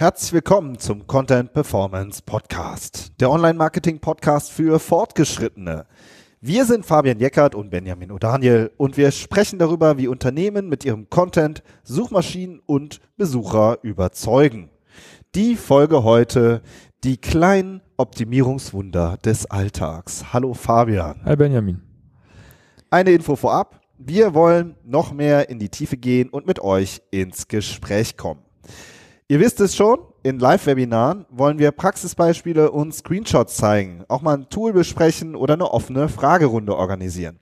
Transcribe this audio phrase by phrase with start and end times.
[0.00, 5.84] Herzlich willkommen zum Content Performance Podcast, der Online-Marketing-Podcast für Fortgeschrittene.
[6.40, 11.10] Wir sind Fabian Jeckert und Benjamin O'Daniel und wir sprechen darüber, wie Unternehmen mit ihrem
[11.10, 14.70] Content Suchmaschinen und Besucher überzeugen.
[15.34, 16.62] Die Folge heute,
[17.04, 20.32] die kleinen Optimierungswunder des Alltags.
[20.32, 21.20] Hallo Fabian.
[21.26, 21.82] Hi Benjamin.
[22.88, 23.82] Eine Info vorab.
[23.98, 28.40] Wir wollen noch mehr in die Tiefe gehen und mit euch ins Gespräch kommen.
[29.30, 34.50] Ihr wisst es schon, in Live-Webinaren wollen wir Praxisbeispiele und Screenshots zeigen, auch mal ein
[34.50, 37.38] Tool besprechen oder eine offene Fragerunde organisieren.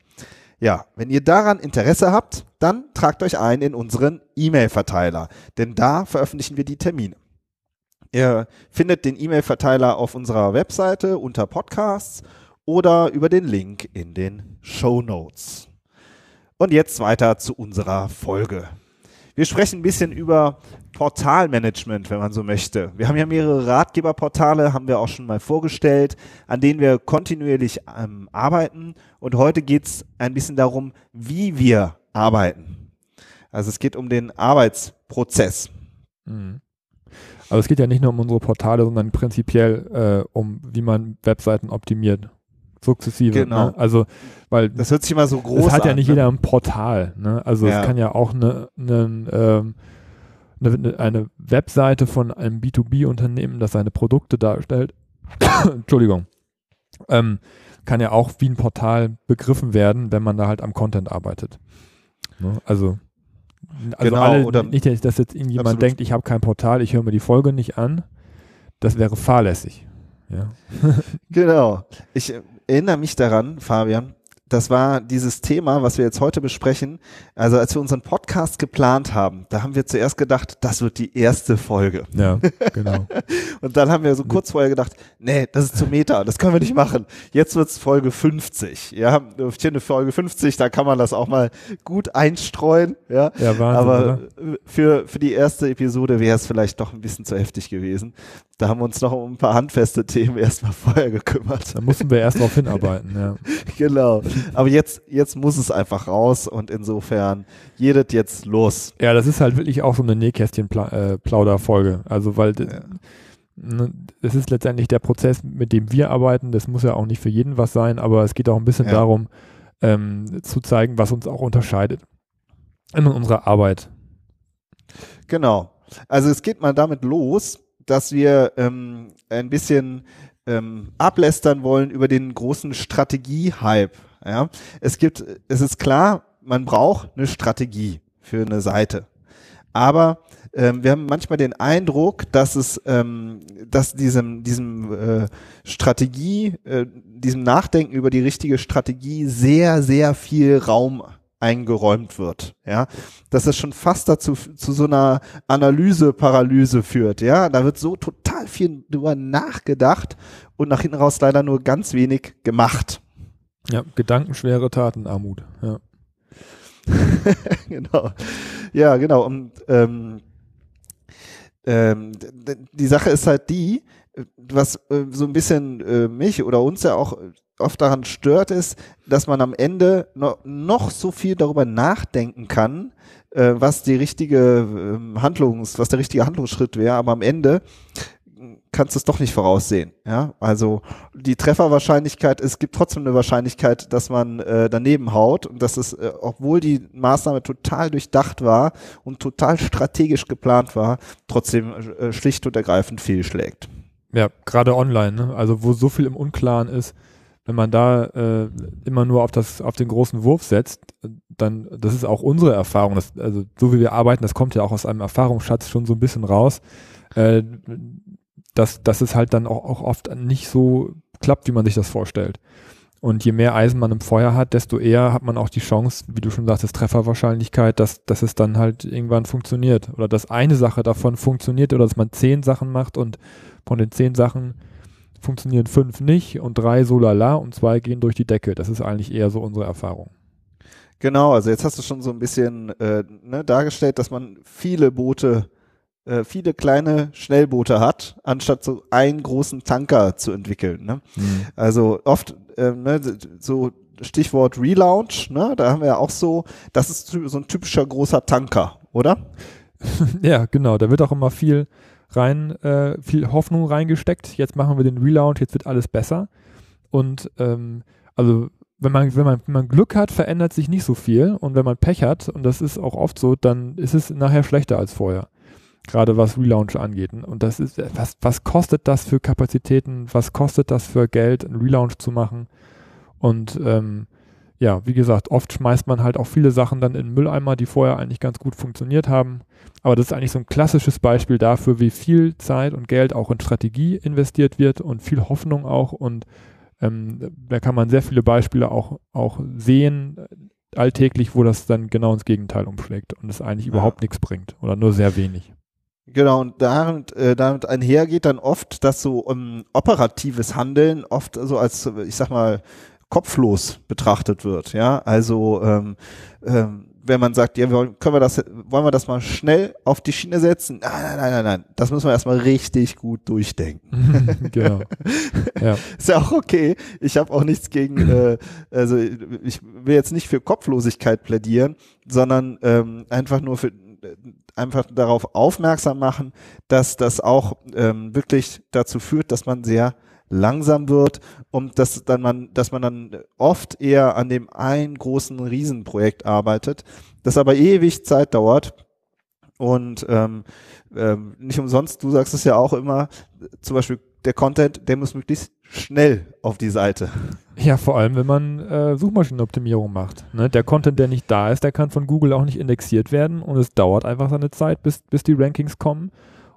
[0.60, 6.04] Ja, wenn ihr daran Interesse habt, dann tragt euch ein in unseren E-Mail-Verteiler, denn da
[6.04, 7.16] veröffentlichen wir die Termine.
[8.12, 12.22] Ihr findet den E-Mail-Verteiler auf unserer Webseite unter Podcasts
[12.66, 15.70] oder über den Link in den Show Notes.
[16.58, 18.68] Und jetzt weiter zu unserer Folge.
[19.38, 20.58] Wir sprechen ein bisschen über
[20.94, 22.90] Portalmanagement, wenn man so möchte.
[22.96, 26.16] Wir haben ja mehrere Ratgeberportale, haben wir auch schon mal vorgestellt,
[26.48, 28.96] an denen wir kontinuierlich ähm, arbeiten.
[29.20, 32.90] Und heute geht es ein bisschen darum, wie wir arbeiten.
[33.52, 35.70] Also es geht um den Arbeitsprozess.
[37.48, 41.16] Aber es geht ja nicht nur um unsere Portale, sondern prinzipiell äh, um, wie man
[41.22, 42.28] Webseiten optimiert
[42.84, 43.32] sukzessive.
[43.32, 43.66] Genau.
[43.66, 43.74] Ne?
[43.78, 44.06] Also,
[44.50, 45.66] weil das hört sich immer so groß an.
[45.68, 46.14] Es hat ja nicht ne?
[46.14, 47.14] jeder ein Portal.
[47.16, 47.44] Ne?
[47.46, 47.80] Also Ja.
[47.80, 49.74] es kann ja auch eine, eine, ähm,
[50.60, 54.94] eine, eine Webseite von einem B2B-Unternehmen, das seine Produkte darstellt,
[55.64, 56.26] Entschuldigung,
[57.08, 57.38] ähm,
[57.84, 61.58] kann ja auch wie ein Portal begriffen werden, wenn man da halt am Content arbeitet.
[62.38, 62.54] Ne?
[62.64, 62.98] Also,
[63.96, 65.82] also Genau, alle, oder- nicht, dass jetzt irgendjemand Absolut.
[65.82, 68.02] denkt, ich habe kein Portal, ich höre mir die Folge nicht an.
[68.80, 69.86] Das wäre fahrlässig.
[70.28, 70.50] Ja.
[71.30, 71.82] Genau.
[72.14, 72.32] Ich
[72.68, 74.14] erinnere mich daran, Fabian,
[74.48, 77.00] das war dieses Thema, was wir jetzt heute besprechen.
[77.34, 81.16] Also als wir unseren Podcast geplant haben, da haben wir zuerst gedacht, das wird die
[81.16, 82.04] erste Folge.
[82.14, 82.38] Ja,
[82.72, 83.06] genau.
[83.60, 86.54] Und dann haben wir so kurz vorher gedacht, nee, das ist zu Meta, das können
[86.54, 87.06] wir nicht machen.
[87.32, 88.92] Jetzt wird's Folge 50.
[88.92, 91.50] Ja, ich finde Folge 50, da kann man das auch mal
[91.84, 92.96] gut einstreuen.
[93.08, 94.56] Ja, Ja, Wahnsinn, aber oder?
[94.64, 98.14] für, für die erste Episode wäre es vielleicht doch ein bisschen zu heftig gewesen.
[98.58, 101.76] Da haben wir uns noch um ein paar handfeste Themen erstmal vorher gekümmert.
[101.76, 103.36] Da mussten wir erst drauf hinarbeiten, ja.
[103.78, 104.20] genau.
[104.52, 108.94] Aber jetzt, jetzt muss es einfach raus und insofern jedet jetzt los.
[109.00, 112.00] Ja, das ist halt wirklich auch so eine Nähkästchen-Plauder-Folge.
[112.08, 112.80] Also, weil Ja.
[113.54, 113.92] ne,
[114.22, 116.50] es ist letztendlich der Prozess, mit dem wir arbeiten.
[116.50, 118.86] Das muss ja auch nicht für jeden was sein, aber es geht auch ein bisschen
[118.86, 118.92] Ja.
[118.92, 119.28] darum,
[119.82, 122.00] ähm, zu zeigen, was uns auch unterscheidet
[122.92, 123.88] in unserer Arbeit.
[125.28, 125.70] Genau.
[126.08, 127.60] Also es geht mal damit los,
[127.90, 130.04] dass wir ähm, ein bisschen
[130.46, 133.96] ähm, ablästern wollen über den großen Strategie-Hype.
[134.24, 134.48] Ja?
[134.80, 139.06] Es gibt, es ist klar, man braucht eine Strategie für eine Seite.
[139.72, 145.26] Aber ähm, wir haben manchmal den Eindruck, dass es, ähm, dass diesem, diesem äh,
[145.64, 151.02] Strategie, äh, diesem Nachdenken über die richtige Strategie sehr, sehr viel Raum
[151.40, 152.54] eingeräumt wird.
[152.64, 152.86] Ja,
[153.30, 157.20] dass es schon fast dazu zu so einer Analyse-Paralyse führt.
[157.20, 160.16] Ja, da wird so total viel drüber nachgedacht
[160.56, 163.00] und nach hinten raus leider nur ganz wenig gemacht.
[163.70, 165.44] Ja, gedankenschwere Tatenarmut.
[165.62, 165.78] Ja.
[167.68, 168.10] genau.
[168.72, 169.24] Ja, genau.
[169.26, 170.20] Und ähm,
[171.64, 172.12] ähm,
[172.72, 173.84] die Sache ist halt die,
[174.36, 177.18] was äh, so ein bisschen äh, mich oder uns ja auch
[177.58, 182.92] oft daran stört, ist, dass man am Ende noch, noch so viel darüber nachdenken kann,
[183.30, 187.62] äh, was die richtige ähm, Handlungs, was der richtige Handlungsschritt wäre, aber am Ende
[188.72, 189.92] kannst du es doch nicht voraussehen.
[190.06, 190.82] Ja, also
[191.14, 195.92] die Trefferwahrscheinlichkeit, es gibt trotzdem eine Wahrscheinlichkeit, dass man äh, daneben haut und dass es,
[195.92, 198.72] äh, obwohl die Maßnahme total durchdacht war
[199.04, 203.68] und total strategisch geplant war, trotzdem äh, schlicht und ergreifend fehlschlägt.
[204.12, 205.34] Ja, gerade online, ne?
[205.34, 206.94] also wo so viel im Unklaren ist,
[207.44, 208.50] wenn man da äh,
[208.84, 210.80] immer nur auf das, auf den großen Wurf setzt,
[211.28, 214.62] dann, das ist auch unsere Erfahrung, das, also so wie wir arbeiten, das kommt ja
[214.62, 216.60] auch aus einem Erfahrungsschatz schon so ein bisschen raus,
[217.14, 217.42] äh,
[218.54, 221.88] dass, dass es halt dann auch, auch oft nicht so klappt, wie man sich das
[221.88, 222.38] vorstellt.
[223.00, 226.04] Und je mehr Eisen man im Feuer hat, desto eher hat man auch die Chance,
[226.08, 229.88] wie du schon sagtest, Trefferwahrscheinlichkeit, dass, dass es dann halt irgendwann funktioniert.
[229.94, 233.18] Oder dass eine Sache davon funktioniert oder dass man zehn Sachen macht und
[233.64, 234.54] von den zehn Sachen
[235.20, 238.54] funktionieren fünf nicht und drei so lala und zwei gehen durch die Decke.
[238.54, 240.10] Das ist eigentlich eher so unsere Erfahrung.
[241.00, 244.90] Genau, also jetzt hast du schon so ein bisschen äh, ne, dargestellt, dass man viele
[244.90, 245.48] Boote,
[246.08, 250.84] äh, viele kleine Schnellboote hat, anstatt so einen großen Tanker zu entwickeln.
[250.84, 251.00] Ne?
[251.54, 253.00] Also oft ähm, ne,
[253.38, 253.70] so
[254.00, 258.24] Stichwort Relaunch, ne, da haben wir ja auch so, das ist so ein typischer großer
[258.26, 259.18] Tanker, oder?
[260.22, 260.76] Ja, genau.
[260.78, 261.68] Da wird auch immer viel
[262.10, 264.36] rein, äh, viel Hoffnung reingesteckt.
[264.36, 266.28] Jetzt machen wir den Relaunch, jetzt wird alles besser.
[266.90, 267.82] Und ähm,
[268.16, 268.48] also
[268.80, 271.36] wenn man, wenn man, wenn man Glück hat, verändert sich nicht so viel.
[271.38, 274.42] Und wenn man Pech hat, und das ist auch oft so, dann ist es nachher
[274.42, 275.28] schlechter als vorher.
[275.88, 277.12] Gerade was Relaunch angeht.
[277.12, 280.06] Und das ist, was, was kostet das für Kapazitäten?
[280.12, 282.46] Was kostet das für Geld, einen Relaunch zu machen?
[283.18, 284.06] Und ähm,
[284.58, 287.66] ja, wie gesagt, oft schmeißt man halt auch viele Sachen dann in den Mülleimer, die
[287.66, 289.40] vorher eigentlich ganz gut funktioniert haben.
[289.82, 293.30] Aber das ist eigentlich so ein klassisches Beispiel dafür, wie viel Zeit und Geld auch
[293.30, 295.92] in Strategie investiert wird und viel Hoffnung auch.
[295.92, 296.26] Und
[296.80, 301.86] ähm, da kann man sehr viele Beispiele auch, auch sehen, äh, alltäglich, wo das dann
[301.86, 303.72] genau ins Gegenteil umschlägt und es eigentlich ja.
[303.72, 305.54] überhaupt nichts bringt oder nur sehr wenig.
[306.12, 311.38] Genau, und damit, äh, damit einhergeht dann oft, dass so um, ähm, operatives Handeln oft
[311.40, 312.62] so als, ich sag mal,
[313.08, 314.72] kopflos betrachtet wird.
[314.72, 315.96] Ja, also ähm,
[316.44, 320.00] ähm, wenn man sagt, ja, wollen, können wir das, wollen wir das mal schnell auf
[320.00, 320.78] die Schiene setzen?
[320.82, 321.64] Nein, nein, nein, nein, nein.
[321.74, 324.50] Das müssen wir erstmal richtig gut durchdenken.
[324.52, 324.82] genau.
[325.60, 325.76] Ja.
[325.98, 326.76] Ist ja auch okay.
[327.00, 328.38] Ich habe auch nichts gegen, äh,
[328.70, 331.76] also ich will jetzt nicht für Kopflosigkeit plädieren,
[332.06, 333.72] sondern ähm, einfach nur für
[334.58, 336.32] einfach darauf aufmerksam machen,
[336.68, 339.94] dass das auch ähm, wirklich dazu führt, dass man sehr
[340.28, 341.20] langsam wird
[341.50, 346.84] und dass dann man, dass man dann oft eher an dem einen großen Riesenprojekt arbeitet,
[347.22, 348.74] das aber ewig Zeit dauert.
[349.56, 350.44] Und ähm,
[350.94, 353.08] ähm, nicht umsonst, du sagst es ja auch immer,
[353.60, 357.10] zum Beispiel der Content, der muss möglichst schnell auf die Seite.
[357.56, 360.24] Ja, vor allem, wenn man äh, Suchmaschinenoptimierung macht.
[360.34, 360.48] Ne?
[360.48, 363.56] Der Content, der nicht da ist, der kann von Google auch nicht indexiert werden und
[363.56, 366.10] es dauert einfach seine Zeit, bis, bis die Rankings kommen.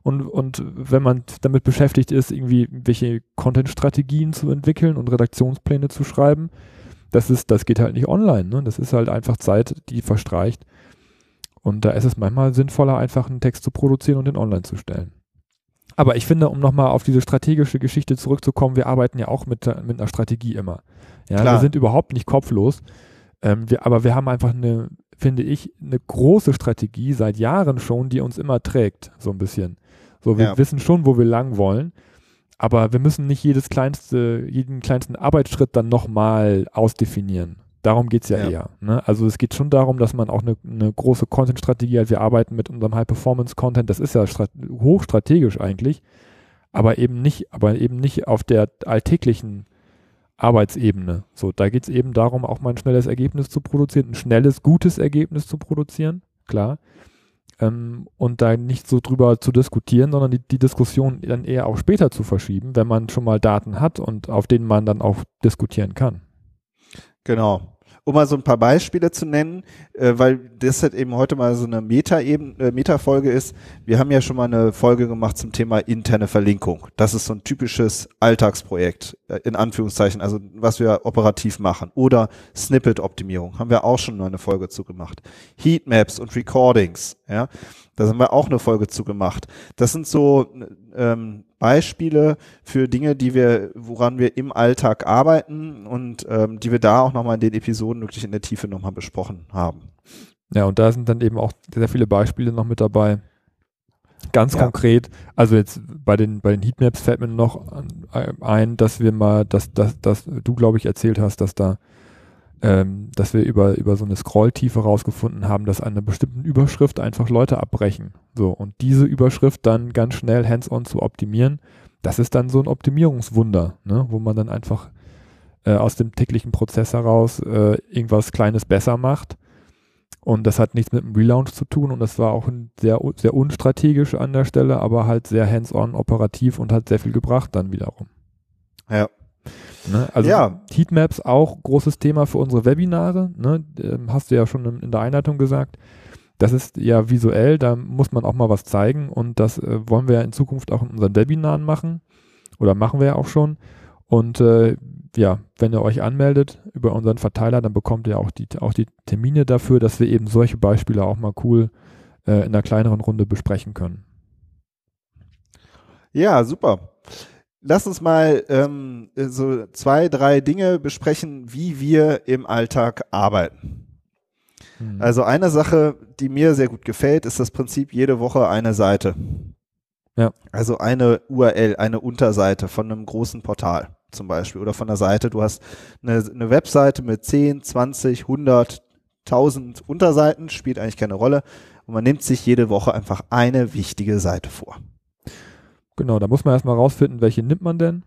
[0.03, 6.03] Und, und wenn man damit beschäftigt ist, irgendwie welche Content-Strategien zu entwickeln und Redaktionspläne zu
[6.03, 6.49] schreiben,
[7.11, 8.45] das ist, das geht halt nicht online.
[8.45, 8.63] Ne?
[8.63, 10.65] Das ist halt einfach Zeit, die verstreicht.
[11.61, 14.75] Und da ist es manchmal sinnvoller, einfach einen Text zu produzieren und den online zu
[14.75, 15.11] stellen.
[15.95, 19.65] Aber ich finde, um nochmal auf diese strategische Geschichte zurückzukommen, wir arbeiten ja auch mit,
[19.85, 20.81] mit einer Strategie immer.
[21.29, 21.55] Ja, Klar.
[21.55, 22.81] wir sind überhaupt nicht kopflos.
[23.41, 28.09] Ähm, wir, aber wir haben einfach eine, finde ich, eine große Strategie seit Jahren schon,
[28.09, 29.77] die uns immer trägt, so ein bisschen.
[30.21, 30.57] So, wir ja.
[30.57, 31.93] wissen schon, wo wir lang wollen,
[32.57, 37.57] aber wir müssen nicht jedes kleinste, jeden kleinsten Arbeitsschritt dann nochmal ausdefinieren.
[37.81, 38.69] Darum geht es ja, ja, eher.
[38.79, 39.07] Ne?
[39.07, 42.09] Also es geht schon darum, dass man auch eine, eine große Content-Strategie hat.
[42.09, 46.03] Wir arbeiten mit unserem High-Performance-Content, das ist ja hochstrategisch eigentlich,
[46.71, 49.65] aber eben nicht, aber eben nicht auf der alltäglichen
[50.37, 51.23] Arbeitsebene.
[51.33, 54.61] So, da geht es eben darum, auch mal ein schnelles Ergebnis zu produzieren, ein schnelles,
[54.61, 56.77] gutes Ergebnis zu produzieren, klar
[57.61, 61.77] ähm, und da nicht so drüber zu diskutieren, sondern die, die Diskussion dann eher auch
[61.77, 65.17] später zu verschieben, wenn man schon mal Daten hat und auf denen man dann auch
[65.43, 66.21] diskutieren kann.
[67.23, 67.70] Genau
[68.03, 69.63] um mal so ein paar Beispiele zu nennen,
[69.93, 73.55] äh, weil das halt eben heute mal so eine Meta-Folge äh, Meta ist.
[73.85, 76.87] Wir haben ja schon mal eine Folge gemacht zum Thema interne Verlinkung.
[76.95, 81.91] Das ist so ein typisches Alltagsprojekt, äh, in Anführungszeichen, also was wir operativ machen.
[81.93, 85.21] Oder Snippet-Optimierung, haben wir auch schon mal eine Folge zu gemacht.
[85.55, 87.47] Heatmaps und Recordings, ja.
[87.95, 89.47] Da haben wir auch eine Folge zu gemacht.
[89.75, 90.51] Das sind so
[90.95, 96.79] ähm, Beispiele für Dinge, die wir, woran wir im Alltag arbeiten und ähm, die wir
[96.79, 99.81] da auch nochmal in den Episoden wirklich in der Tiefe nochmal besprochen haben.
[100.55, 103.19] Ja, und da sind dann eben auch sehr viele Beispiele noch mit dabei.
[104.31, 104.63] Ganz ja.
[104.63, 107.71] konkret, also jetzt bei den, bei den Heatmaps fällt mir noch
[108.41, 111.77] ein, dass wir mal, dass, dass, dass du, glaube ich, erzählt hast, dass da
[112.61, 116.99] ähm, dass wir über, über so eine Scrolltiefe rausgefunden haben, dass an einer bestimmten Überschrift
[116.99, 118.13] einfach Leute abbrechen.
[118.35, 121.59] So, und diese Überschrift dann ganz schnell hands-on zu optimieren,
[122.01, 124.05] das ist dann so ein Optimierungswunder, ne?
[124.09, 124.89] wo man dann einfach
[125.65, 129.37] äh, aus dem täglichen Prozess heraus äh, irgendwas Kleines besser macht.
[130.23, 132.47] Und das hat nichts mit dem Relaunch zu tun und das war auch
[132.79, 137.11] sehr, sehr unstrategisch an der Stelle, aber halt sehr hands-on operativ und hat sehr viel
[137.11, 138.07] gebracht dann wiederum.
[138.87, 139.07] Ja,
[139.87, 140.09] Ne?
[140.13, 140.61] Also ja.
[140.71, 143.63] Heatmaps auch großes Thema für unsere Webinare, ne?
[143.81, 145.77] Ähm, hast du ja schon in, der Einleitung gesagt.
[146.37, 150.07] Das ist ja visuell, da muss man auch mal was zeigen und das äh, wollen
[150.07, 152.01] wir ja in Zukunft auch in unseren Webinaren machen
[152.59, 153.57] oder machen wir ja auch schon.
[154.07, 154.75] Und äh,
[155.15, 158.87] ja, wenn ihr euch anmeldet über unseren Verteiler, dann bekommt ihr auch die, auch die
[159.05, 161.69] Termine dafür, dass wir eben solche Beispiele auch mal cool
[162.27, 164.03] äh, in einer kleineren Runde besprechen können.
[166.13, 166.90] Ja, super
[167.61, 173.87] lass uns mal ähm, so zwei, drei Dinge besprechen, wie wir im Alltag arbeiten.
[174.79, 175.01] Mhm.
[175.01, 179.15] Also eine Sache, die mir sehr gut gefällt, ist das Prinzip jede Woche eine Seite.
[180.17, 180.33] Ja.
[180.51, 185.29] Also eine URL, eine Unterseite von einem großen Portal zum Beispiel oder von der Seite.
[185.29, 185.61] Du hast
[186.03, 188.83] eine, eine Webseite mit 10, 20, 100,
[189.25, 191.43] 1000 Unterseiten, spielt eigentlich keine Rolle.
[191.85, 194.79] Und man nimmt sich jede Woche einfach eine wichtige Seite vor.
[195.97, 198.03] Genau, da muss man erstmal rausfinden, welche nimmt man denn.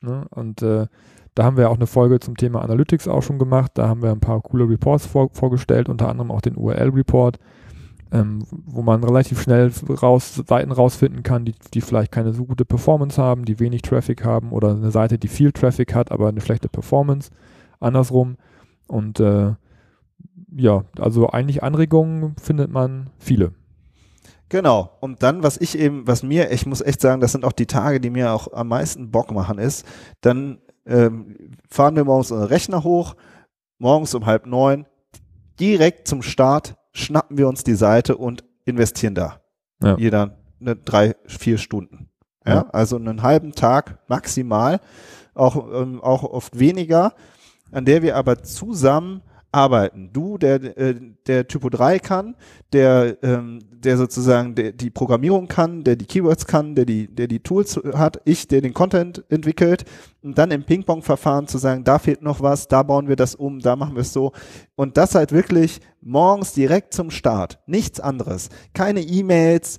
[0.00, 0.26] Ne?
[0.30, 0.86] Und äh,
[1.34, 3.72] da haben wir auch eine Folge zum Thema Analytics auch schon gemacht.
[3.74, 7.38] Da haben wir ein paar coole Reports vor, vorgestellt, unter anderem auch den URL-Report,
[8.12, 9.70] ähm, wo man relativ schnell
[10.02, 14.24] raus, Seiten rausfinden kann, die, die vielleicht keine so gute Performance haben, die wenig Traffic
[14.24, 17.30] haben oder eine Seite, die viel Traffic hat, aber eine schlechte Performance.
[17.78, 18.36] Andersrum.
[18.88, 19.54] Und äh,
[20.56, 23.52] ja, also eigentlich Anregungen findet man viele.
[24.50, 24.90] Genau.
[25.00, 27.66] Und dann, was ich eben, was mir, ich muss echt sagen, das sind auch die
[27.66, 29.86] Tage, die mir auch am meisten Bock machen, ist,
[30.20, 33.14] dann ähm, fahren wir morgens unseren Rechner hoch,
[33.78, 34.86] morgens um halb neun,
[35.60, 39.40] direkt zum Start, schnappen wir uns die Seite und investieren da.
[39.82, 39.96] Ja.
[39.96, 42.08] Jeder eine drei, vier Stunden.
[42.44, 42.66] Ja, ja.
[42.72, 44.80] also einen halben Tag maximal,
[45.34, 47.14] auch, ähm, auch oft weniger,
[47.70, 50.10] an der wir aber zusammen arbeiten.
[50.12, 50.94] Du, der, äh,
[51.26, 52.36] der Typo 3 kann,
[52.72, 57.26] der, ähm, der sozusagen der, die Programmierung kann, der die Keywords kann, der die, der
[57.26, 59.84] die Tools hat, ich, der den Content entwickelt
[60.22, 63.58] und dann im Ping-Pong-Verfahren zu sagen, da fehlt noch was, da bauen wir das um,
[63.60, 64.32] da machen wir es so.
[64.76, 67.58] Und das halt wirklich morgens direkt zum Start.
[67.66, 68.50] Nichts anderes.
[68.72, 69.78] Keine E-Mails,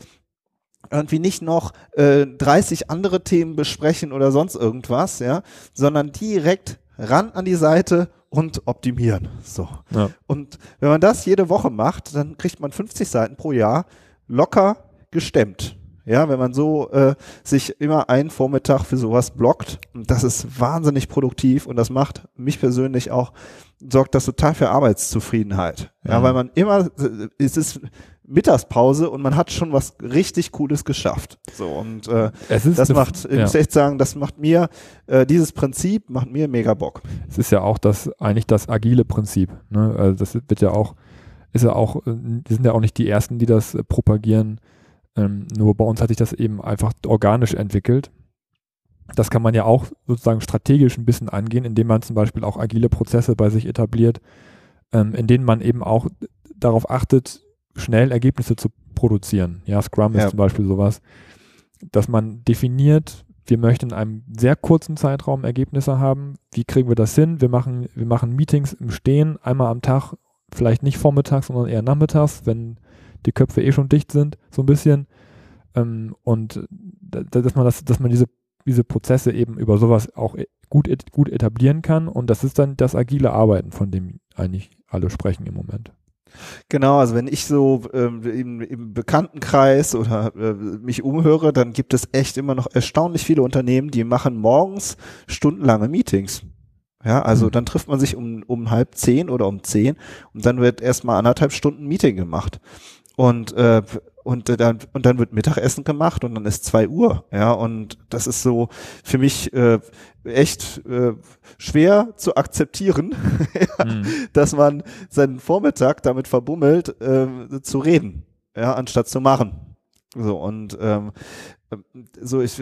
[0.89, 7.31] irgendwie nicht noch äh, 30 andere Themen besprechen oder sonst irgendwas, ja, sondern direkt ran
[7.31, 9.27] an die Seite und optimieren.
[9.43, 9.67] So.
[9.91, 10.09] Ja.
[10.25, 13.85] Und wenn man das jede Woche macht, dann kriegt man 50 Seiten pro Jahr
[14.27, 14.77] locker
[15.11, 15.77] gestemmt.
[16.05, 21.09] Ja, wenn man so äh, sich immer einen Vormittag für sowas blockt, das ist wahnsinnig
[21.09, 23.33] produktiv und das macht mich persönlich auch,
[23.79, 25.93] sorgt das total für Arbeitszufriedenheit.
[26.03, 26.89] Ja, ja weil man immer,
[27.37, 27.81] es ist
[28.27, 31.39] Mittagspause und man hat schon was richtig Cooles geschafft.
[31.53, 33.41] So und äh, das macht, ich ja.
[33.41, 34.69] muss echt sagen, das macht mir
[35.07, 37.01] äh, dieses Prinzip macht mir mega Bock.
[37.27, 39.51] Es ist ja auch das eigentlich das agile Prinzip.
[39.69, 39.95] Ne?
[39.97, 40.95] Also das wird ja auch
[41.53, 44.59] ist ja auch, äh, die sind ja auch nicht die ersten, die das äh, propagieren.
[45.15, 48.11] Ähm, nur bei uns hat sich das eben einfach organisch entwickelt.
[49.15, 52.57] Das kann man ja auch sozusagen strategisch ein bisschen angehen, indem man zum Beispiel auch
[52.57, 54.21] agile Prozesse bei sich etabliert,
[54.93, 56.07] ähm, in denen man eben auch
[56.55, 57.41] darauf achtet,
[57.75, 59.61] schnell Ergebnisse zu produzieren.
[59.65, 60.23] Ja, Scrum ja.
[60.23, 61.01] ist zum Beispiel sowas,
[61.91, 66.35] dass man definiert, wir möchten in einem sehr kurzen Zeitraum Ergebnisse haben.
[66.53, 67.41] Wie kriegen wir das hin?
[67.41, 70.13] Wir machen, wir machen Meetings im Stehen einmal am Tag,
[70.53, 72.77] vielleicht nicht vormittags, sondern eher nachmittags, wenn
[73.25, 75.07] die Köpfe eh schon dicht sind, so ein bisschen.
[75.75, 76.63] Ähm, und
[77.01, 78.25] dass man das, dass man diese,
[78.65, 80.35] diese Prozesse eben über sowas auch
[80.69, 82.07] gut, gut etablieren kann.
[82.07, 85.93] Und das ist dann das agile Arbeiten, von dem eigentlich alle sprechen im Moment.
[86.69, 91.93] Genau, also wenn ich so ähm, im, im Bekanntenkreis oder äh, mich umhöre, dann gibt
[91.93, 94.97] es echt immer noch erstaunlich viele Unternehmen, die machen morgens
[95.27, 96.43] stundenlange Meetings.
[97.03, 97.51] Ja, also mhm.
[97.51, 99.95] dann trifft man sich um, um halb zehn oder um zehn
[100.33, 102.59] und dann wird erstmal anderthalb Stunden Meeting gemacht.
[103.15, 103.81] Und äh,
[104.23, 107.97] und äh, dann und dann wird Mittagessen gemacht und dann ist zwei Uhr, ja und
[108.09, 108.69] das ist so
[109.03, 109.79] für mich äh,
[110.23, 111.13] echt äh,
[111.57, 113.15] schwer zu akzeptieren,
[113.79, 114.05] ja, mhm.
[114.33, 118.25] dass man seinen Vormittag damit verbummelt äh, zu reden,
[118.55, 119.75] ja anstatt zu machen.
[120.15, 121.13] So und ähm,
[122.19, 122.59] so ich,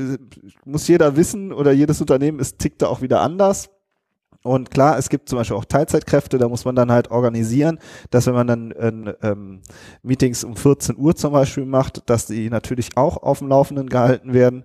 [0.66, 3.70] muss jeder wissen oder jedes Unternehmen ist tickt da auch wieder anders.
[4.44, 7.78] Und klar, es gibt zum Beispiel auch Teilzeitkräfte, da muss man dann halt organisieren,
[8.10, 9.62] dass wenn man dann äh, ähm,
[10.02, 14.34] Meetings um 14 Uhr zum Beispiel macht, dass die natürlich auch auf dem Laufenden gehalten
[14.34, 14.64] werden.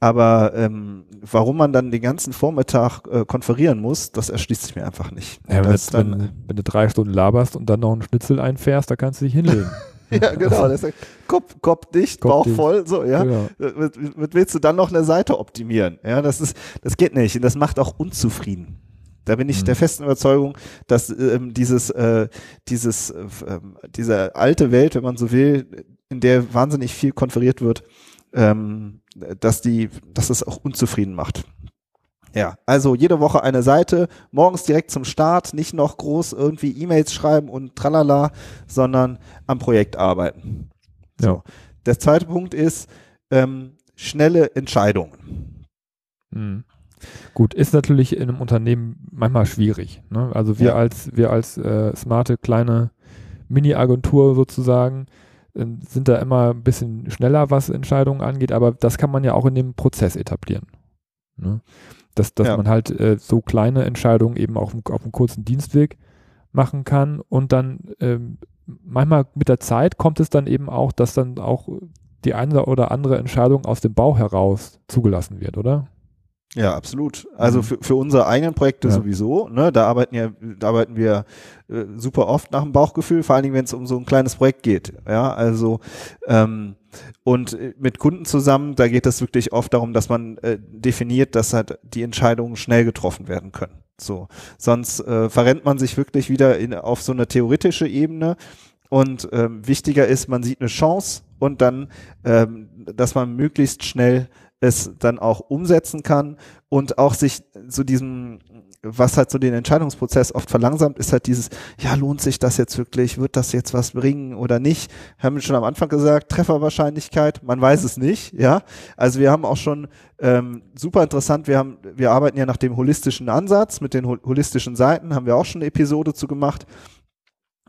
[0.00, 4.86] Aber ähm, warum man dann den ganzen Vormittag äh, konferieren muss, das erschließt sich mir
[4.86, 5.40] einfach nicht.
[5.48, 8.96] Ja, wenn, dann, wenn, du drei Stunden laberst und dann noch einen Schnitzel einfährst, da
[8.96, 9.70] kannst du dich hinlegen.
[10.10, 10.68] ja, genau.
[10.68, 10.86] Das
[11.26, 12.56] Kopf, Kopf dicht, Kopf Bauch dicht.
[12.56, 13.24] voll, so, ja.
[13.24, 13.48] Genau.
[13.58, 15.98] Mit, mit willst du dann noch eine Seite optimieren?
[16.04, 17.36] Ja, das ist, das geht nicht.
[17.36, 18.85] Und das macht auch unzufrieden.
[19.26, 19.66] Da bin ich mhm.
[19.66, 20.56] der festen Überzeugung,
[20.86, 22.28] dass ähm, dieses, äh,
[22.68, 23.28] dieses, äh,
[23.94, 27.82] diese alte Welt, wenn man so will, in der wahnsinnig viel konferiert wird,
[28.32, 29.02] ähm,
[29.40, 31.44] dass die, dass es auch unzufrieden macht.
[32.34, 37.12] Ja, also jede Woche eine Seite, morgens direkt zum Start, nicht noch groß irgendwie E-Mails
[37.12, 38.30] schreiben und tralala,
[38.66, 40.70] sondern am Projekt arbeiten.
[41.18, 41.26] So.
[41.26, 41.42] Ja.
[41.86, 42.88] Der zweite Punkt ist
[43.30, 45.64] ähm, schnelle Entscheidungen.
[46.30, 46.64] Mhm.
[47.34, 50.02] Gut, ist natürlich in einem Unternehmen manchmal schwierig.
[50.10, 50.30] Ne?
[50.34, 50.74] Also wir ja.
[50.74, 52.90] als wir als äh, smarte kleine
[53.48, 55.06] Mini-Agentur sozusagen
[55.54, 59.34] äh, sind da immer ein bisschen schneller, was Entscheidungen angeht, aber das kann man ja
[59.34, 60.66] auch in dem Prozess etablieren.
[61.36, 61.60] Ne?
[62.14, 62.56] Dass, dass ja.
[62.56, 65.98] man halt äh, so kleine Entscheidungen eben auch auf einem kurzen Dienstweg
[66.52, 68.38] machen kann und dann ähm,
[68.84, 71.68] manchmal mit der Zeit kommt es dann eben auch, dass dann auch
[72.24, 75.86] die eine oder andere Entscheidung aus dem Bauch heraus zugelassen wird, oder?
[76.54, 77.28] Ja, absolut.
[77.36, 77.62] Also Mhm.
[77.64, 78.94] für, für unsere eigenen Projekte Ja.
[78.94, 79.48] sowieso.
[79.48, 81.24] Ne, da arbeiten ja, da arbeiten wir
[81.68, 84.36] äh, super oft nach dem Bauchgefühl, vor allen Dingen, wenn es um so ein kleines
[84.36, 84.92] Projekt geht.
[85.06, 85.80] Ja, also
[86.26, 86.76] ähm,
[87.24, 91.34] und äh, mit Kunden zusammen, da geht es wirklich oft darum, dass man äh, definiert,
[91.34, 93.82] dass halt die Entscheidungen schnell getroffen werden können.
[94.00, 98.36] So, sonst äh, verrennt man sich wirklich wieder in, auf so eine theoretische Ebene.
[98.88, 101.88] Und ähm, wichtiger ist, man sieht eine Chance und dann,
[102.24, 104.28] ähm, dass man möglichst schnell
[104.60, 106.36] es dann auch umsetzen kann
[106.68, 108.38] und auch sich so diesem,
[108.82, 112.78] was halt so den Entscheidungsprozess oft verlangsamt, ist halt dieses, ja, lohnt sich das jetzt
[112.78, 114.90] wirklich, wird das jetzt was bringen oder nicht?
[115.18, 118.62] Haben wir schon am Anfang gesagt, Trefferwahrscheinlichkeit, man weiß es nicht, ja.
[118.96, 122.76] Also wir haben auch schon ähm, super interessant, wir haben, wir arbeiten ja nach dem
[122.76, 126.66] holistischen Ansatz, mit den hol holistischen Seiten, haben wir auch schon eine Episode zu gemacht.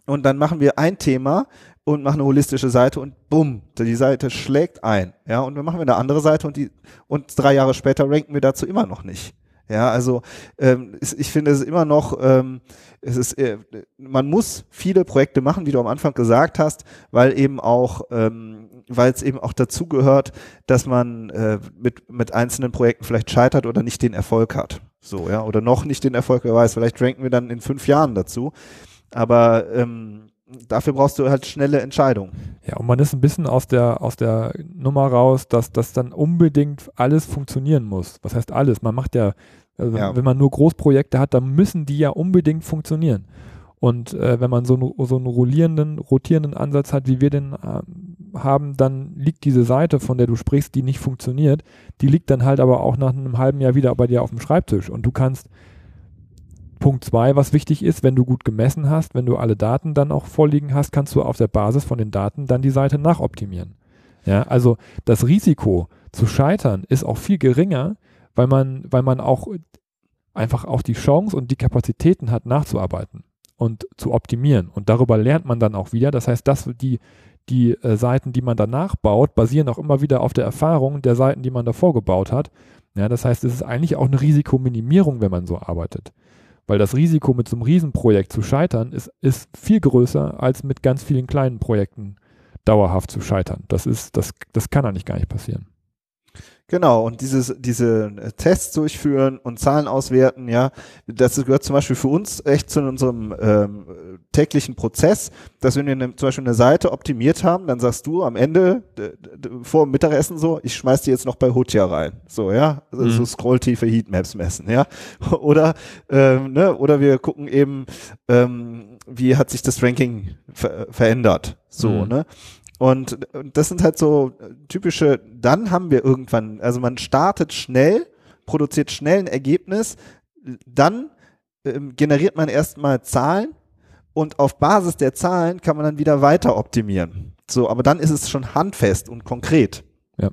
[0.05, 1.47] Und dann machen wir ein Thema
[1.87, 5.13] und machen eine holistische Seite und bumm, die Seite schlägt ein.
[5.25, 6.69] Ja, und dann machen wir eine andere Seite und die,
[7.07, 9.33] und drei Jahre später ranken wir dazu immer noch nicht.
[9.69, 10.21] Ja, also
[10.57, 12.59] ähm, ich finde es immer noch, ähm,
[12.99, 13.59] es ist, äh,
[13.97, 18.83] man muss viele Projekte machen, wie du am Anfang gesagt hast, weil eben auch, ähm,
[18.89, 20.33] weil es eben auch dazu gehört,
[20.65, 24.81] dass man äh, mit mit einzelnen Projekten vielleicht scheitert oder nicht den Erfolg hat.
[24.99, 27.87] So, ja, oder noch nicht den Erfolg, wer weiß, vielleicht ranken wir dann in fünf
[27.87, 28.51] Jahren dazu.
[29.11, 30.26] Aber ähm,
[30.67, 32.31] dafür brauchst du halt schnelle Entscheidungen.
[32.65, 36.11] Ja, und man ist ein bisschen aus der, aus der Nummer raus, dass das dann
[36.13, 38.17] unbedingt alles funktionieren muss.
[38.21, 38.81] Was heißt alles?
[38.81, 39.33] Man macht ja,
[39.77, 40.15] also Ja.
[40.15, 43.25] wenn man nur Großprojekte hat, dann müssen die ja unbedingt funktionieren.
[43.79, 47.53] Und äh, wenn man so, einen- so einen rollierenden, rotierenden Ansatz hat, wie wir den
[47.63, 51.63] ähm, haben, dann liegt diese Seite, von der du sprichst, die nicht funktioniert,
[52.01, 54.39] die liegt dann halt aber auch nach einem halben Jahr wieder bei dir auf dem
[54.39, 54.89] Schreibtisch.
[54.89, 55.47] Und du kannst
[56.77, 60.11] Punkt zwei, was wichtig ist, wenn du gut gemessen hast, wenn du alle Daten dann
[60.11, 63.75] auch vorliegen hast, kannst du auf der Basis von den Daten dann die Seite nachoptimieren.
[64.25, 67.95] Ja, also das Risiko zu scheitern ist auch viel geringer,
[68.35, 69.47] weil man, weil man auch
[70.33, 73.23] einfach auch die Chance und die Kapazitäten hat, nachzuarbeiten
[73.55, 74.69] und zu optimieren.
[74.69, 76.11] Und darüber lernt man dann auch wieder.
[76.11, 76.99] Das heißt, dass die,
[77.49, 81.15] die äh, Seiten, die man danach baut, basieren auch immer wieder auf der Erfahrung der
[81.15, 82.51] Seiten, die man davor gebaut hat.
[82.95, 86.13] Ja, das heißt, es ist eigentlich auch eine Risikominimierung, wenn man so arbeitet.
[86.67, 90.83] Weil das Risiko mit so einem Riesenprojekt zu scheitern ist, ist viel größer als mit
[90.83, 92.17] ganz vielen kleinen Projekten
[92.65, 93.63] dauerhaft zu scheitern.
[93.69, 95.67] Das ist, das, das kann eigentlich gar nicht passieren.
[96.69, 100.71] Genau, und dieses, diese äh, Tests durchführen und Zahlen auswerten, ja,
[101.07, 103.85] das gehört zum Beispiel für uns echt zu unserem ähm,
[104.33, 108.21] täglichen Prozess, dass wenn wir ne, zum Beispiel eine Seite optimiert haben, dann sagst du
[108.23, 108.83] am Ende
[109.63, 112.19] vor dem Mittagessen so, ich schmeiß die jetzt noch bei Hotja rein.
[112.27, 113.25] So, ja, so Mhm.
[113.25, 114.87] Scrolltiefe Heatmaps messen, ja.
[115.39, 115.73] Oder,
[116.09, 117.85] ähm, ne, oder wir gucken eben,
[118.27, 121.55] ähm, wie hat sich das Ranking ver verändert.
[121.69, 122.07] So, Mhm.
[122.09, 122.25] ne?
[122.77, 124.33] Und und das sind halt so
[124.67, 128.05] typische, dann haben wir irgendwann, also man startet schnell,
[128.45, 129.95] produziert schnell ein Ergebnis,
[130.65, 131.09] dann
[131.65, 133.53] ähm, generiert man erstmal Zahlen
[134.13, 137.33] und auf Basis der Zahlen kann man dann wieder weiter optimieren.
[137.49, 139.83] So, aber dann ist es schon handfest und konkret.
[140.17, 140.29] Ja.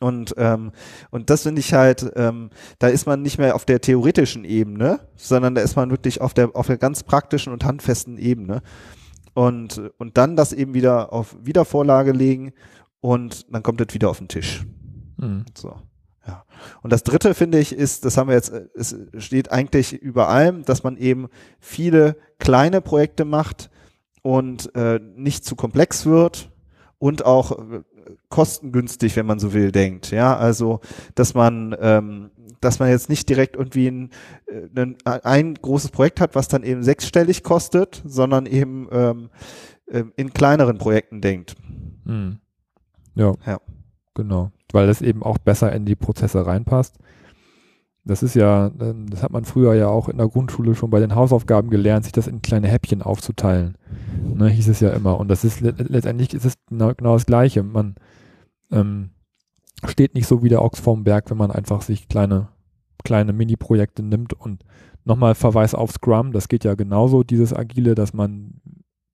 [0.00, 0.72] Und, ähm,
[1.10, 5.00] und das finde ich halt, ähm, da ist man nicht mehr auf der theoretischen Ebene,
[5.14, 8.62] sondern da ist man wirklich auf der, auf der ganz praktischen und handfesten Ebene
[9.36, 12.54] und, und dann das eben wieder auf Wiedervorlage legen
[13.00, 14.64] und dann kommt das wieder auf den Tisch.
[15.18, 15.44] Mhm.
[15.54, 15.76] So.
[16.26, 16.46] Ja.
[16.82, 20.30] Und das dritte finde ich ist, das haben wir jetzt, äh, es steht eigentlich über
[20.30, 21.28] allem, dass man eben
[21.60, 23.68] viele kleine Projekte macht
[24.22, 26.50] und äh, nicht zu komplex wird
[26.96, 27.82] und auch äh,
[28.30, 30.12] kostengünstig, wenn man so will, denkt.
[30.12, 30.80] Ja, also,
[31.14, 34.10] dass man, ähm, dass man jetzt nicht direkt irgendwie ein,
[34.46, 39.30] äh, ein, ein großes Projekt hat, was dann eben sechsstellig kostet, sondern eben ähm,
[39.90, 41.54] ähm, in kleineren Projekten denkt.
[42.04, 42.38] Mhm.
[43.14, 43.34] Ja.
[43.46, 43.60] Ja.
[44.14, 44.50] Genau.
[44.72, 46.96] Weil das eben auch besser in die Prozesse reinpasst.
[48.04, 51.00] Das ist ja, ähm, das hat man früher ja auch in der Grundschule schon bei
[51.00, 53.76] den Hausaufgaben gelernt, sich das in kleine Häppchen aufzuteilen.
[54.34, 55.18] Ne, hieß es ja immer.
[55.18, 57.62] Und das ist le- letztendlich ist es genau, genau das Gleiche.
[57.64, 57.96] Man
[58.70, 59.10] ähm,
[59.84, 62.48] steht nicht so wie der Ochs vorm Berg, wenn man einfach sich kleine,
[63.04, 64.64] kleine Mini-Projekte nimmt und
[65.04, 66.32] nochmal Verweis auf Scrum.
[66.32, 68.60] Das geht ja genauso, dieses Agile, dass man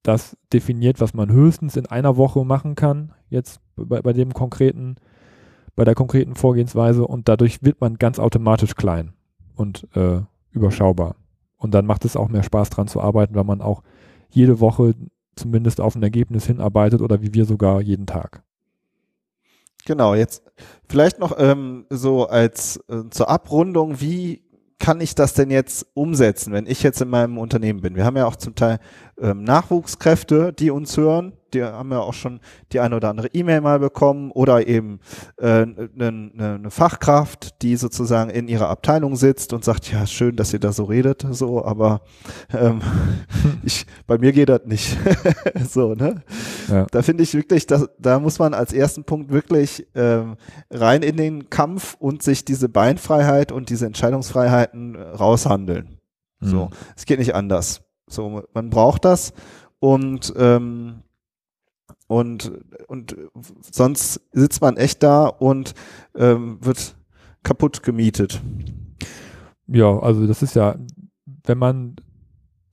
[0.03, 4.95] das definiert, was man höchstens in einer Woche machen kann, jetzt bei, bei dem konkreten,
[5.75, 9.13] bei der konkreten Vorgehensweise und dadurch wird man ganz automatisch klein
[9.55, 10.21] und äh,
[10.51, 11.15] überschaubar.
[11.57, 13.83] Und dann macht es auch mehr Spaß dran zu arbeiten, weil man auch
[14.29, 14.93] jede Woche
[15.35, 18.42] zumindest auf ein Ergebnis hinarbeitet oder wie wir sogar jeden Tag.
[19.85, 20.43] Genau, jetzt
[20.87, 24.43] vielleicht noch ähm, so als äh, zur Abrundung, wie
[24.79, 27.95] kann ich das denn jetzt umsetzen, wenn ich jetzt in meinem Unternehmen bin?
[27.95, 28.79] Wir haben ja auch zum Teil
[29.19, 32.39] ähm, Nachwuchskräfte, die uns hören, die haben ja auch schon
[32.71, 34.99] die eine oder andere E-Mail mal bekommen oder eben
[35.37, 40.05] eine äh, ne, ne, ne Fachkraft, die sozusagen in ihrer Abteilung sitzt und sagt, ja,
[40.05, 42.01] schön, dass ihr da so redet, so, aber
[42.53, 42.81] ähm,
[43.63, 44.97] ich, bei mir geht das nicht.
[45.69, 46.23] so, ne?
[46.69, 46.87] Ja.
[46.91, 50.35] Da finde ich wirklich, dass, da muss man als ersten Punkt wirklich ähm,
[50.71, 55.99] rein in den Kampf und sich diese Beinfreiheit und diese Entscheidungsfreiheiten raushandeln.
[56.41, 56.69] So, mhm.
[56.95, 57.81] es geht nicht anders.
[58.07, 59.33] So, man braucht das
[59.79, 61.03] und ähm,
[62.13, 62.51] und
[62.87, 63.15] und
[63.71, 65.73] sonst sitzt man echt da und
[66.15, 66.95] ähm, wird
[67.43, 68.41] kaputt gemietet.
[69.67, 70.75] Ja, also das ist ja,
[71.45, 71.95] wenn man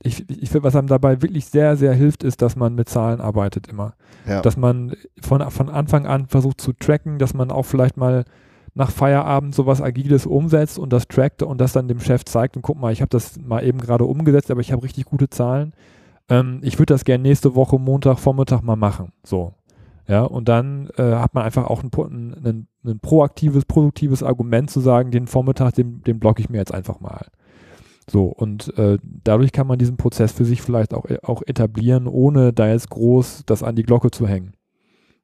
[0.03, 3.21] ich, ich finde, was einem dabei wirklich sehr, sehr hilft, ist, dass man mit Zahlen
[3.21, 3.93] arbeitet immer.
[4.27, 4.41] Ja.
[4.41, 8.25] Dass man von, von Anfang an versucht zu tracken, dass man auch vielleicht mal
[8.73, 12.61] nach Feierabend sowas Agiles umsetzt und das trackt und das dann dem Chef zeigt und
[12.61, 15.73] guck mal, ich habe das mal eben gerade umgesetzt, aber ich habe richtig gute Zahlen.
[16.29, 19.11] Ähm, ich würde das gerne nächste Woche Montag, Vormittag mal machen.
[19.23, 19.53] So.
[20.07, 21.91] Ja, und dann äh, hat man einfach auch ein,
[22.43, 26.73] ein, ein, proaktives, produktives Argument zu sagen, den Vormittag, den, den blocke ich mir jetzt
[26.73, 27.27] einfach mal.
[28.09, 32.51] So, und äh, dadurch kann man diesen Prozess für sich vielleicht auch, auch etablieren, ohne
[32.51, 34.53] da jetzt groß das an die Glocke zu hängen.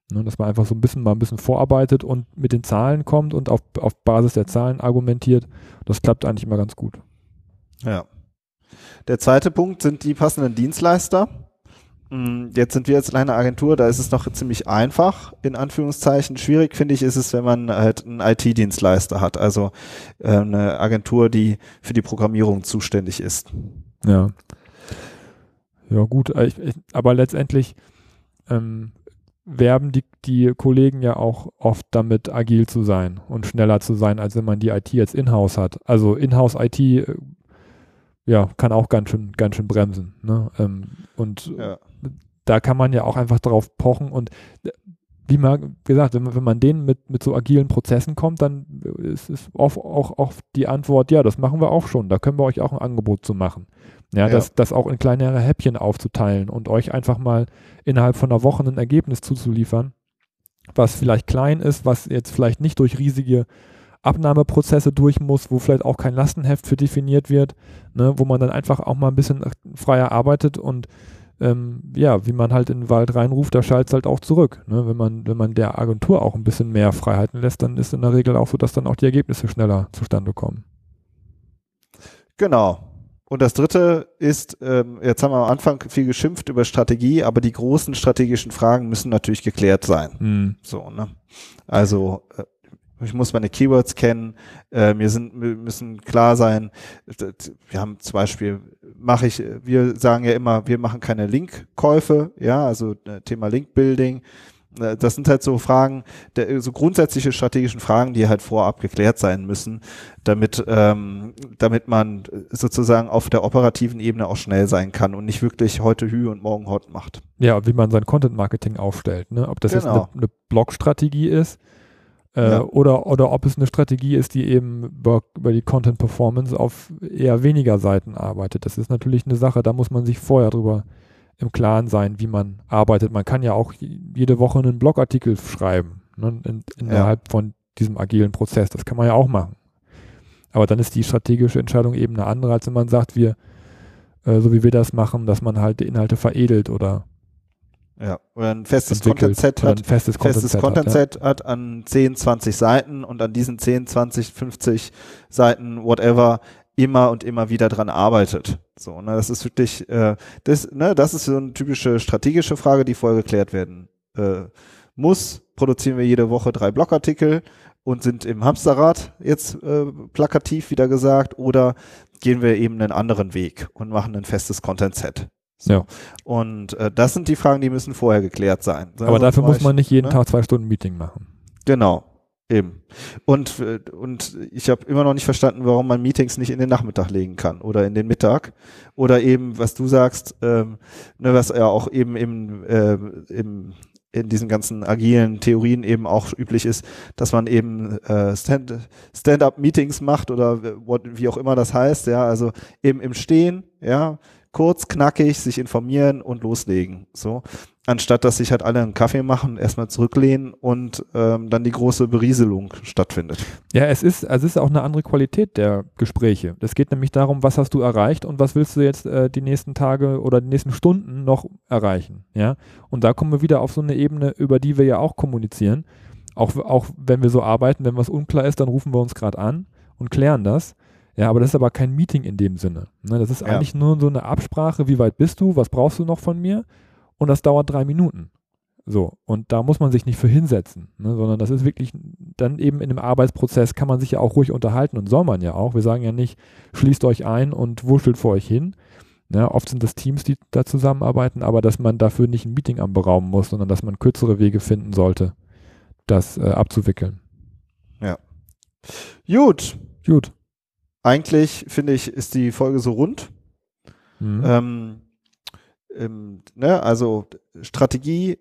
[0.09, 3.03] Ne, dass man einfach so ein bisschen mal ein bisschen vorarbeitet und mit den Zahlen
[3.03, 5.49] kommt und auf, auf Basis der Zahlen argumentiert.
[5.83, 7.01] Das klappt eigentlich immer ganz gut.
[7.83, 8.05] Ja.
[9.07, 11.29] Der zweite Punkt sind die passenden Dienstleister.
[12.09, 16.37] Hm, jetzt sind wir jetzt eine Agentur, da ist es noch ziemlich einfach, in Anführungszeichen.
[16.37, 19.71] Schwierig finde ich ist es, wenn man halt einen IT-Dienstleister hat, also
[20.19, 23.51] äh, eine Agentur, die für die Programmierung zuständig ist.
[24.05, 24.29] Ja.
[25.89, 27.75] Ja, gut, äh, ich, ich, aber letztendlich
[28.49, 28.91] ähm,
[29.45, 34.19] werben die, die Kollegen ja auch oft damit, agil zu sein und schneller zu sein,
[34.19, 35.79] als wenn man die IT jetzt in-house hat.
[35.85, 37.05] Also in-house IT, äh,
[38.27, 40.13] ja, kann auch ganz schön, ganz schön bremsen.
[40.21, 40.51] Ne?
[40.59, 41.79] Ähm, und ja.
[42.45, 44.29] da kann man ja auch einfach drauf pochen und
[44.63, 44.71] äh,
[45.29, 48.65] wie man gesagt, wenn man, wenn man denen mit, mit so agilen Prozessen kommt, dann
[48.97, 52.39] ist es auch, auch, auch die Antwort, ja, das machen wir auch schon, da können
[52.39, 53.67] wir euch auch ein Angebot zu machen.
[54.13, 54.29] Ja, ja.
[54.29, 57.45] Das, das auch in kleinere Häppchen aufzuteilen und euch einfach mal
[57.83, 59.91] innerhalb von einer Woche ein Ergebnis zuzuliefern,
[60.75, 63.47] was vielleicht klein ist, was jetzt vielleicht nicht durch riesige
[64.07, 67.55] Abnahmeprozesse durch muss, wo vielleicht auch kein Lastenheft für definiert wird,
[67.93, 69.43] ne, wo man dann einfach auch mal ein bisschen
[69.75, 70.87] freier arbeitet und
[71.39, 74.63] ähm, ja, wie man halt in den Wald reinruft, da schaltet es halt auch zurück.
[74.67, 74.87] Ne?
[74.87, 78.01] Wenn, man, wenn man der Agentur auch ein bisschen mehr Freiheiten lässt, dann ist in
[78.01, 80.63] der Regel auch so, dass dann auch die Ergebnisse schneller zustande kommen.
[82.37, 82.79] Genau.
[83.29, 87.41] Und das dritte ist, ähm, jetzt haben wir am Anfang viel geschimpft über Strategie, aber
[87.41, 90.11] die großen strategischen Fragen müssen natürlich geklärt sein.
[90.19, 90.55] Mhm.
[90.61, 91.09] So, ne?
[91.67, 92.43] Also äh,
[93.01, 94.35] ich muss meine Keywords kennen,
[94.71, 96.71] äh, mir sind müssen klar sein,
[97.69, 98.59] wir haben zum Beispiel,
[98.97, 104.21] mache ich, wir sagen ja immer, wir machen keine Linkkäufe, ja, also äh, Thema Linkbuilding.
[104.79, 106.03] Äh, das sind halt so Fragen,
[106.35, 109.81] der, so grundsätzliche strategischen Fragen, die halt vorab geklärt sein müssen,
[110.23, 115.41] damit, ähm, damit man sozusagen auf der operativen Ebene auch schnell sein kann und nicht
[115.41, 117.21] wirklich heute Hü und morgen Hot macht.
[117.39, 119.47] Ja, wie man sein Content Marketing aufstellt, ne?
[119.47, 119.85] Ob das genau.
[119.85, 121.59] jetzt eine, eine Blog-Strategie ist,
[122.37, 122.63] äh, ja.
[122.63, 126.93] oder, oder ob es eine Strategie ist, die eben über, über die Content Performance auf
[127.01, 128.65] eher weniger Seiten arbeitet.
[128.65, 130.83] Das ist natürlich eine Sache, da muss man sich vorher drüber
[131.39, 133.11] im Klaren sein, wie man arbeitet.
[133.11, 137.31] Man kann ja auch jede Woche einen Blogartikel schreiben, ne, in, innerhalb ja.
[137.31, 138.69] von diesem agilen Prozess.
[138.69, 139.55] Das kann man ja auch machen.
[140.51, 143.35] Aber dann ist die strategische Entscheidung eben eine andere, als wenn man sagt, wir,
[144.25, 147.05] äh, so wie wir das machen, dass man halt die Inhalte veredelt oder
[147.99, 151.21] ja, oder ein festes Content-Set hat, festes Content-Set Content hat, ja.
[151.21, 154.91] hat, an 10, 20 Seiten und an diesen 10, 20, 50
[155.29, 156.39] Seiten, whatever,
[156.75, 158.59] immer und immer wieder dran arbeitet.
[158.77, 162.85] So, ne, das ist wirklich, äh, das, ne, das ist so eine typische strategische Frage,
[162.85, 164.43] die vorher geklärt werden äh,
[164.95, 165.41] muss.
[165.55, 167.41] Produzieren wir jede Woche drei Blogartikel
[167.83, 171.73] und sind im Hamsterrad jetzt äh, plakativ wieder gesagt oder
[172.19, 175.29] gehen wir eben einen anderen Weg und machen ein festes Content-Set.
[175.57, 175.73] So.
[175.73, 175.85] Ja.
[176.23, 178.91] Und äh, das sind die Fragen, die müssen vorher geklärt sein.
[178.99, 180.13] Aber also dafür muss man nicht jeden ne?
[180.13, 181.27] Tag zwei Stunden Meeting machen.
[181.65, 182.03] Genau.
[182.49, 182.81] Eben.
[183.25, 186.69] Und, äh, und ich habe immer noch nicht verstanden, warum man Meetings nicht in den
[186.69, 188.53] Nachmittag legen kann oder in den Mittag.
[188.95, 190.77] Oder eben, was du sagst, ähm,
[191.17, 192.93] ne, was ja auch eben im, äh,
[193.33, 193.73] im
[194.13, 200.31] in diesen ganzen agilen Theorien eben auch üblich ist, dass man eben äh, Stand-up-Meetings macht
[200.31, 204.17] oder wie auch immer das heißt, ja, also eben im Stehen, ja,
[204.57, 207.05] kurz, knackig, sich informieren und loslegen.
[207.13, 207.43] So,
[207.85, 212.07] anstatt dass sich halt alle einen Kaffee machen, erstmal zurücklehnen und ähm, dann die große
[212.07, 213.37] Berieselung stattfindet.
[213.71, 216.55] Ja, es ist, es ist auch eine andere Qualität der Gespräche.
[216.59, 219.41] Es geht nämlich darum, was hast du erreicht und was willst du jetzt äh, die
[219.41, 222.25] nächsten Tage oder die nächsten Stunden noch erreichen.
[222.33, 222.55] Ja,
[222.89, 225.85] und da kommen wir wieder auf so eine Ebene, über die wir ja auch kommunizieren.
[226.33, 229.37] Auch, auch wenn wir so arbeiten, wenn was unklar ist, dann rufen wir uns gerade
[229.37, 229.67] an
[229.99, 230.75] und klären das.
[231.17, 232.87] Ja, aber das ist aber kein Meeting in dem Sinne.
[233.01, 233.47] Ne, das ist Ja.
[233.47, 236.63] eigentlich nur so eine Absprache, wie weit bist du, was brauchst du noch von mir?
[237.17, 238.29] Und das dauert drei Minuten.
[238.85, 241.91] So, und da muss man sich nicht für hinsetzen, ne, sondern das ist wirklich
[242.37, 245.41] dann eben in dem Arbeitsprozess kann man sich ja auch ruhig unterhalten und soll man
[245.41, 245.73] ja auch.
[245.73, 246.39] Wir sagen ja nicht,
[246.73, 248.75] schließt euch ein und wurschtelt vor euch hin.
[249.29, 252.79] Ja, oft sind das Teams, die da zusammenarbeiten, aber dass man dafür nicht ein Meeting
[252.79, 255.33] anberaumen muss, sondern dass man kürzere Wege finden sollte,
[256.05, 257.19] das äh, abzuwickeln.
[259.27, 260.31] Gut, Gut.
[261.03, 263.29] Eigentlich finde ich, ist die Folge so rund.
[264.19, 264.43] Mhm.
[264.45, 265.01] Ähm,
[265.95, 267.27] ähm, ne, also
[267.61, 268.37] Strategie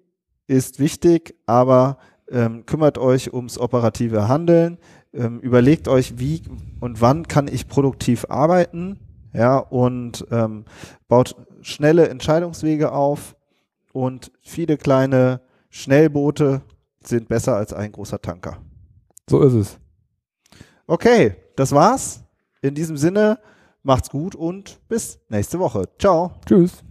[0.46, 4.78] ist wichtig, aber ähm, kümmert euch ums operative Handeln.
[5.12, 6.42] Ähm, überlegt euch, wie
[6.80, 8.98] und wann kann ich produktiv arbeiten,
[9.32, 10.64] ja, und ähm,
[11.08, 13.36] baut schnelle Entscheidungswege auf
[13.92, 15.40] und viele kleine
[15.70, 16.62] Schnellboote
[17.02, 18.58] sind besser als ein großer Tanker.
[19.28, 19.78] So ist es.
[20.86, 22.25] Okay, das war's.
[22.66, 23.38] In diesem Sinne,
[23.84, 25.84] macht's gut und bis nächste Woche.
[25.98, 26.32] Ciao.
[26.46, 26.82] Tschüss.